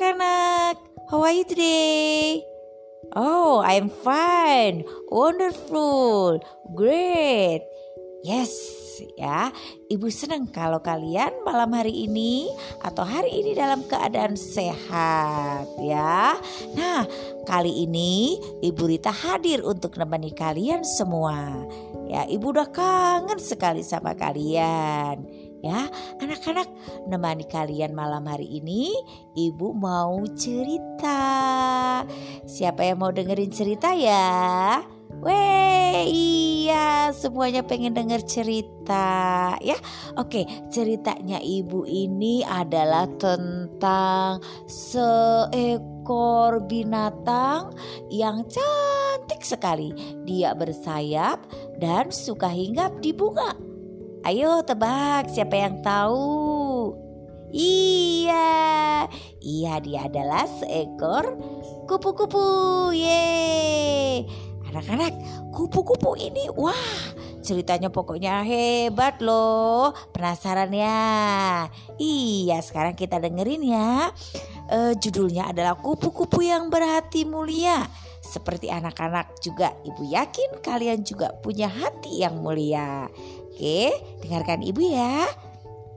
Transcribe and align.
anak-anak. 0.00 0.80
How 1.12 1.20
are 1.20 1.36
you 1.36 1.44
today? 1.44 2.40
Oh, 3.12 3.60
I'm 3.60 3.92
fine. 3.92 4.88
Wonderful. 5.12 6.40
Great. 6.72 7.60
Yes, 8.24 8.48
ya. 9.20 9.52
Ibu 9.92 10.08
senang 10.08 10.48
kalau 10.48 10.80
kalian 10.80 11.44
malam 11.44 11.76
hari 11.76 12.08
ini 12.08 12.48
atau 12.80 13.04
hari 13.04 13.44
ini 13.44 13.52
dalam 13.52 13.84
keadaan 13.84 14.40
sehat 14.40 15.68
ya. 15.84 16.32
Nah, 16.72 17.04
kali 17.44 17.84
ini 17.84 18.40
Ibu 18.64 18.88
Rita 18.88 19.12
hadir 19.12 19.60
untuk 19.60 20.00
menemani 20.00 20.32
kalian 20.32 20.80
semua. 20.80 21.60
Ya, 22.08 22.24
Ibu 22.24 22.56
udah 22.56 22.72
kangen 22.72 23.40
sekali 23.40 23.84
sama 23.84 24.16
kalian. 24.16 25.49
Ya, 25.60 25.92
anak-anak 26.16 26.72
nemani 27.04 27.44
kalian 27.44 27.92
malam 27.92 28.24
hari 28.24 28.48
ini, 28.48 28.96
Ibu 29.36 29.76
mau 29.76 30.16
cerita. 30.32 31.20
Siapa 32.48 32.88
yang 32.88 33.04
mau 33.04 33.12
dengerin 33.12 33.52
cerita 33.52 33.92
ya? 33.92 34.80
Weh, 35.20 36.08
iya, 36.08 37.12
semuanya 37.12 37.60
pengen 37.60 37.92
denger 37.92 38.24
cerita 38.24 39.52
ya. 39.60 39.76
Oke, 40.16 40.48
ceritanya 40.72 41.36
ibu 41.44 41.84
ini 41.84 42.40
adalah 42.40 43.04
tentang 43.20 44.40
seekor 44.64 46.64
binatang 46.64 47.76
yang 48.08 48.48
cantik 48.48 49.44
sekali. 49.44 49.92
Dia 50.24 50.56
bersayap 50.56 51.44
dan 51.76 52.08
suka 52.08 52.48
hinggap 52.48 53.04
di 53.04 53.12
bunga. 53.12 53.69
Ayo 54.20 54.60
tebak 54.68 55.32
siapa 55.32 55.56
yang 55.56 55.80
tahu? 55.80 56.92
Iya, 57.56 59.08
iya 59.40 59.80
dia 59.80 60.04
adalah 60.12 60.44
seekor 60.44 61.40
kupu-kupu. 61.88 62.92
Yeay. 62.92 64.28
Anak-anak, 64.68 65.16
kupu-kupu 65.56 66.20
ini 66.20 66.52
wah 66.52 66.76
ceritanya 67.40 67.88
pokoknya 67.88 68.44
hebat 68.44 69.24
loh. 69.24 69.96
Penasaran 70.12 70.68
ya? 70.68 71.66
Iya, 71.96 72.60
sekarang 72.60 73.00
kita 73.00 73.24
dengerin 73.24 73.64
ya. 73.64 74.12
Uh, 74.68 74.92
judulnya 75.00 75.48
adalah 75.48 75.80
kupu-kupu 75.80 76.44
yang 76.44 76.68
berhati 76.68 77.24
mulia. 77.24 77.88
Seperti 78.20 78.70
anak-anak 78.70 79.42
juga, 79.42 79.74
ibu 79.82 80.06
yakin 80.06 80.62
kalian 80.62 81.02
juga 81.02 81.34
punya 81.42 81.66
hati 81.66 82.22
yang 82.22 82.38
mulia. 82.38 83.10
Oke, 83.60 83.92
dengarkan 84.24 84.64
ibu 84.64 84.80
ya. 84.80 85.28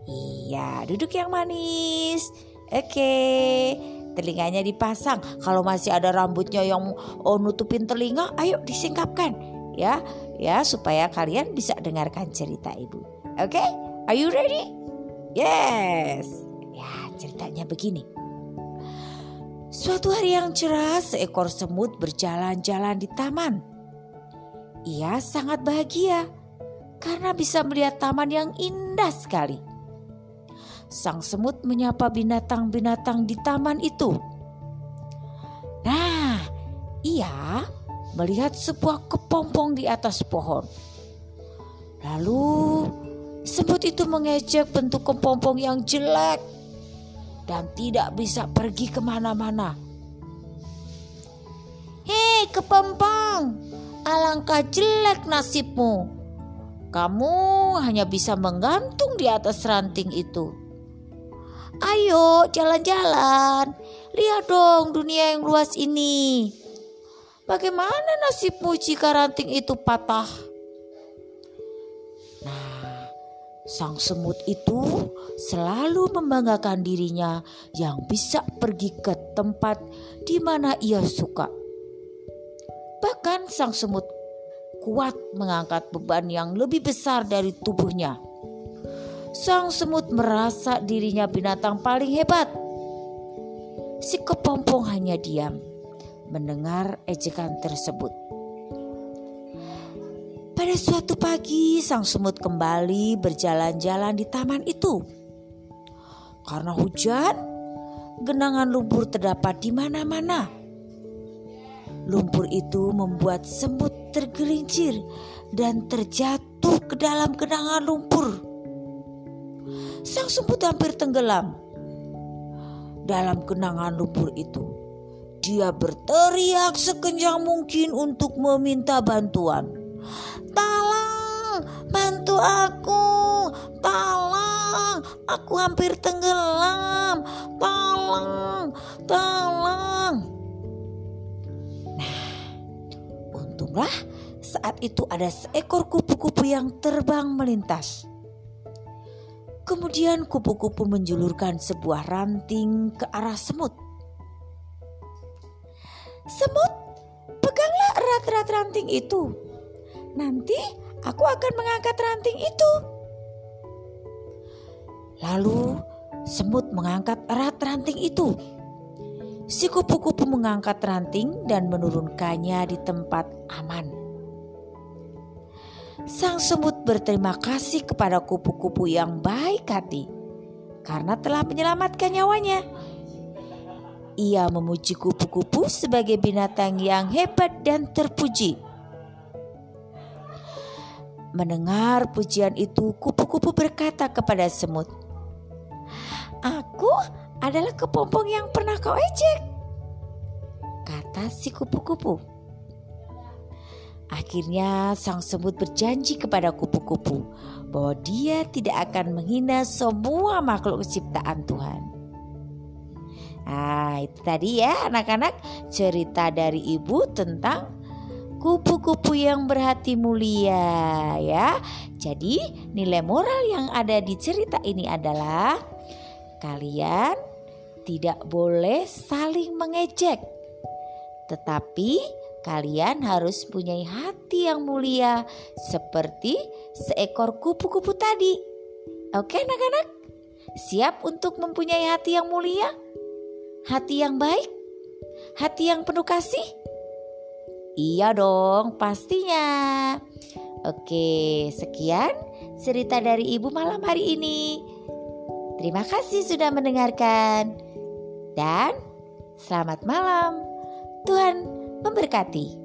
Iya, 0.03 0.83
duduk 0.83 1.15
yang 1.15 1.31
manis. 1.31 2.27
Oke 2.67 3.15
telinganya 4.19 4.59
dipasang. 4.59 5.23
Kalau 5.39 5.63
masih 5.63 5.95
ada 5.95 6.11
rambutnya 6.11 6.59
yang 6.59 6.91
oh, 7.23 7.39
nutupin 7.39 7.87
telinga, 7.87 8.35
ayo 8.35 8.59
disingkapkan 8.67 9.31
ya, 9.79 10.03
ya 10.37 10.61
supaya 10.61 11.07
kalian 11.07 11.55
bisa 11.55 11.73
dengarkan 11.79 12.29
cerita 12.35 12.75
ibu. 12.75 12.99
Oke, 13.39 13.63
are 14.11 14.17
you 14.19 14.27
ready? 14.27 14.69
Yes. 15.31 16.27
Ya, 16.75 17.07
ceritanya 17.17 17.65
begini. 17.65 18.05
Suatu 19.71 20.11
hari 20.11 20.35
yang 20.35 20.51
cerah, 20.51 20.99
seekor 20.99 21.47
semut 21.47 21.95
berjalan-jalan 21.97 22.99
di 22.99 23.07
taman. 23.15 23.63
Ia 24.83 25.17
sangat 25.23 25.63
bahagia 25.63 26.42
karena 27.03 27.35
bisa 27.35 27.59
melihat 27.67 27.99
taman 27.99 28.31
yang 28.31 28.49
indah 28.55 29.11
sekali 29.11 29.73
sang 30.93 31.25
semut 31.25 31.65
menyapa 31.65 32.13
binatang-binatang 32.13 33.25
di 33.25 33.33
taman 33.41 33.81
itu. 33.81 34.13
Nah, 35.81 36.37
ia 37.01 37.65
melihat 38.13 38.53
sebuah 38.53 39.09
kepompong 39.09 39.73
di 39.73 39.89
atas 39.89 40.21
pohon. 40.21 40.61
Lalu 42.05 42.85
semut 43.41 43.81
itu 43.81 44.05
mengejek 44.05 44.69
bentuk 44.69 45.01
kepompong 45.01 45.57
yang 45.57 45.81
jelek 45.81 46.37
dan 47.49 47.73
tidak 47.73 48.13
bisa 48.13 48.45
pergi 48.45 48.93
ke 48.93 49.01
mana-mana. 49.01 49.73
Hei 52.05 52.45
kepompong, 52.53 53.41
alangkah 54.05 54.61
jelek 54.69 55.25
nasibmu. 55.25 56.22
Kamu 56.93 57.33
hanya 57.81 58.05
bisa 58.05 58.37
menggantung 58.37 59.17
di 59.17 59.25
atas 59.25 59.65
ranting 59.65 60.13
itu. 60.13 60.53
Ayo 61.81 62.45
jalan-jalan. 62.53 63.73
Lihat 64.13 64.45
dong 64.45 64.93
dunia 64.93 65.33
yang 65.33 65.41
luas 65.41 65.73
ini. 65.73 66.53
Bagaimana 67.49 68.11
nasibmu 68.29 68.77
jika 68.77 69.09
ranting 69.09 69.49
itu 69.49 69.73
patah? 69.73 70.29
Nah, 72.45 73.09
sang 73.65 73.97
semut 73.97 74.37
itu 74.45 75.09
selalu 75.49 76.13
membanggakan 76.13 76.85
dirinya 76.85 77.41
yang 77.73 78.05
bisa 78.05 78.45
pergi 78.61 78.93
ke 79.01 79.33
tempat 79.33 79.81
di 80.29 80.37
mana 80.37 80.77
ia 80.77 81.01
suka. 81.01 81.49
Bahkan 83.01 83.49
sang 83.49 83.73
semut 83.73 84.22
kuat 84.83 85.15
mengangkat 85.39 85.87
beban 85.95 86.27
yang 86.27 86.53
lebih 86.59 86.83
besar 86.83 87.23
dari 87.23 87.55
tubuhnya 87.55 88.19
sang 89.33 89.73
semut 89.73 90.13
merasa 90.13 90.77
dirinya 90.77 91.25
binatang 91.25 91.81
paling 91.81 92.13
hebat. 92.13 92.45
Si 94.05 94.21
kepompong 94.21 94.85
hanya 94.93 95.17
diam 95.17 95.57
mendengar 96.29 97.01
ejekan 97.09 97.57
tersebut. 97.59 98.13
Pada 100.53 100.75
suatu 100.77 101.17
pagi, 101.17 101.81
sang 101.81 102.05
semut 102.05 102.37
kembali 102.37 103.17
berjalan-jalan 103.17 104.13
di 104.13 104.25
taman 104.29 104.61
itu. 104.69 105.01
Karena 106.45 106.71
hujan, 106.77 107.35
genangan 108.21 108.69
lumpur 108.69 109.09
terdapat 109.09 109.57
di 109.59 109.73
mana-mana. 109.73 110.62
Lumpur 112.03 112.47
itu 112.51 112.91
membuat 112.91 113.47
semut 113.47 113.91
tergelincir 114.11 114.99
dan 115.55 115.87
terjatuh 115.87 116.77
ke 116.83 116.99
dalam 116.99 117.31
genangan 117.39 117.83
lumpur 117.83 118.53
sang 120.03 120.27
semut 120.27 120.59
hampir 120.61 120.93
tenggelam. 120.99 121.55
Dalam 123.03 123.43
kenangan 123.43 123.95
lumpur 123.95 124.31
itu, 124.35 124.63
dia 125.43 125.75
berteriak 125.75 126.75
sekencang 126.75 127.43
mungkin 127.43 127.91
untuk 127.91 128.39
meminta 128.39 129.03
bantuan. 129.03 129.67
Tolong, 130.55 131.59
bantu 131.91 132.35
aku, 132.39 133.05
tolong, 133.83 134.97
aku 135.27 135.53
hampir 135.59 135.99
tenggelam, 135.99 137.27
tolong, 137.59 138.71
tolong. 139.03 140.32
Untunglah 143.33 143.89
saat 144.39 144.77
itu 144.85 145.03
ada 145.09 145.27
seekor 145.27 145.89
kupu-kupu 145.89 146.45
yang 146.45 146.79
terbang 146.79 147.25
melintas. 147.33 148.05
Kemudian 149.63 150.27
kupu-kupu 150.27 150.83
menjulurkan 150.83 151.55
sebuah 151.55 152.05
ranting 152.05 152.91
ke 152.93 153.07
arah 153.09 153.39
semut. 153.39 153.71
Semut, 156.27 156.71
peganglah 157.39 157.91
erat-erat 157.99 158.47
ranting 158.51 158.87
itu. 158.91 159.31
Nanti 160.19 160.59
aku 161.03 161.23
akan 161.23 161.51
mengangkat 161.55 161.95
ranting 161.95 162.37
itu. 162.43 162.71
Lalu 165.23 165.79
semut 166.27 166.67
mengangkat 166.75 167.23
erat 167.31 167.55
ranting 167.63 167.99
itu. 168.03 168.35
Si 169.43 169.67
kupu-kupu 169.67 170.23
mengangkat 170.23 170.79
ranting 170.79 171.43
dan 171.43 171.67
menurunkannya 171.67 172.63
di 172.63 172.77
tempat 172.79 173.27
aman. 173.59 173.85
Sang 176.07 176.39
semut 176.39 176.87
berterima 176.87 177.35
kasih 177.35 177.83
kepada 177.83 178.23
kupu-kupu 178.23 178.87
yang 178.87 179.19
baik 179.19 179.67
hati 179.67 180.07
karena 180.83 181.15
telah 181.19 181.43
menyelamatkan 181.47 182.11
nyawanya. 182.11 182.59
Ia 184.19 184.45
memuji 184.47 184.93
kupu-kupu 184.95 185.67
sebagai 185.67 186.19
binatang 186.21 186.77
yang 186.77 187.09
hebat 187.09 187.65
dan 187.65 187.89
terpuji. 187.91 188.59
Mendengar 191.33 192.13
pujian 192.13 192.53
itu, 192.53 192.93
kupu-kupu 192.93 193.57
berkata 193.57 194.05
kepada 194.05 194.45
semut, 194.53 194.85
"Aku 196.45 196.93
adalah 197.43 197.75
kepompong 197.75 198.31
yang 198.31 198.47
pernah 198.55 198.79
kau 198.79 198.95
ejek," 198.95 199.39
kata 200.87 201.27
si 201.27 201.51
kupu-kupu. 201.51 202.33
Akhirnya 204.13 204.93
sang 204.93 205.25
semut 205.25 205.57
berjanji 205.57 206.21
kepada 206.21 206.53
kupu-kupu 206.53 207.33
bahwa 207.73 207.97
dia 208.05 208.45
tidak 208.45 208.89
akan 208.89 209.17
menghina 209.17 209.65
semua 209.65 210.37
makhluk 210.37 210.85
ciptaan 210.85 211.41
Tuhan. 211.49 211.81
Ah, 213.43 213.99
itu 213.99 214.19
tadi 214.23 214.63
ya 214.63 214.87
anak-anak 214.87 215.33
cerita 215.67 216.29
dari 216.29 216.77
ibu 216.77 217.09
tentang 217.11 217.73
kupu-kupu 218.37 219.17
yang 219.17 219.49
berhati 219.49 219.97
mulia 219.97 221.17
ya. 221.17 221.57
Jadi 221.97 222.69
nilai 222.71 223.01
moral 223.01 223.41
yang 223.49 223.65
ada 223.73 223.97
di 223.97 224.13
cerita 224.15 224.61
ini 224.61 224.85
adalah 224.85 225.57
kalian 226.39 227.32
tidak 227.83 228.23
boleh 228.27 228.87
saling 228.87 229.55
mengejek. 229.55 230.19
Tetapi 231.29 231.91
kalian 232.43 233.03
harus 233.07 233.47
punya 233.47 233.79
hati 233.87 234.51
yang 234.51 234.67
mulia 234.67 235.23
seperti 235.71 236.35
seekor 236.75 237.39
kupu-kupu 237.39 237.95
tadi. 237.95 238.35
Oke 239.15 239.39
anak-anak? 239.39 239.87
Siap 240.69 241.07
untuk 241.07 241.39
mempunyai 241.39 241.87
hati 241.87 242.19
yang 242.19 242.27
mulia? 242.27 242.67
Hati 243.69 244.03
yang 244.03 244.19
baik? 244.19 244.51
Hati 245.39 245.71
yang 245.71 245.87
penuh 245.87 246.03
kasih? 246.03 246.43
Iya 247.73 248.13
dong, 248.13 248.77
pastinya. 248.77 249.97
Oke, 250.63 251.49
sekian 251.49 252.13
cerita 252.61 253.01
dari 253.01 253.33
Ibu 253.33 253.49
malam 253.49 253.81
hari 253.81 254.13
ini. 254.13 254.61
Terima 255.57 255.81
kasih 255.81 256.21
sudah 256.21 256.53
mendengarkan. 256.53 257.72
Dan 258.33 258.73
selamat 259.37 259.85
malam. 259.85 260.41
Tuhan 261.05 261.45
memberkati. 261.85 262.62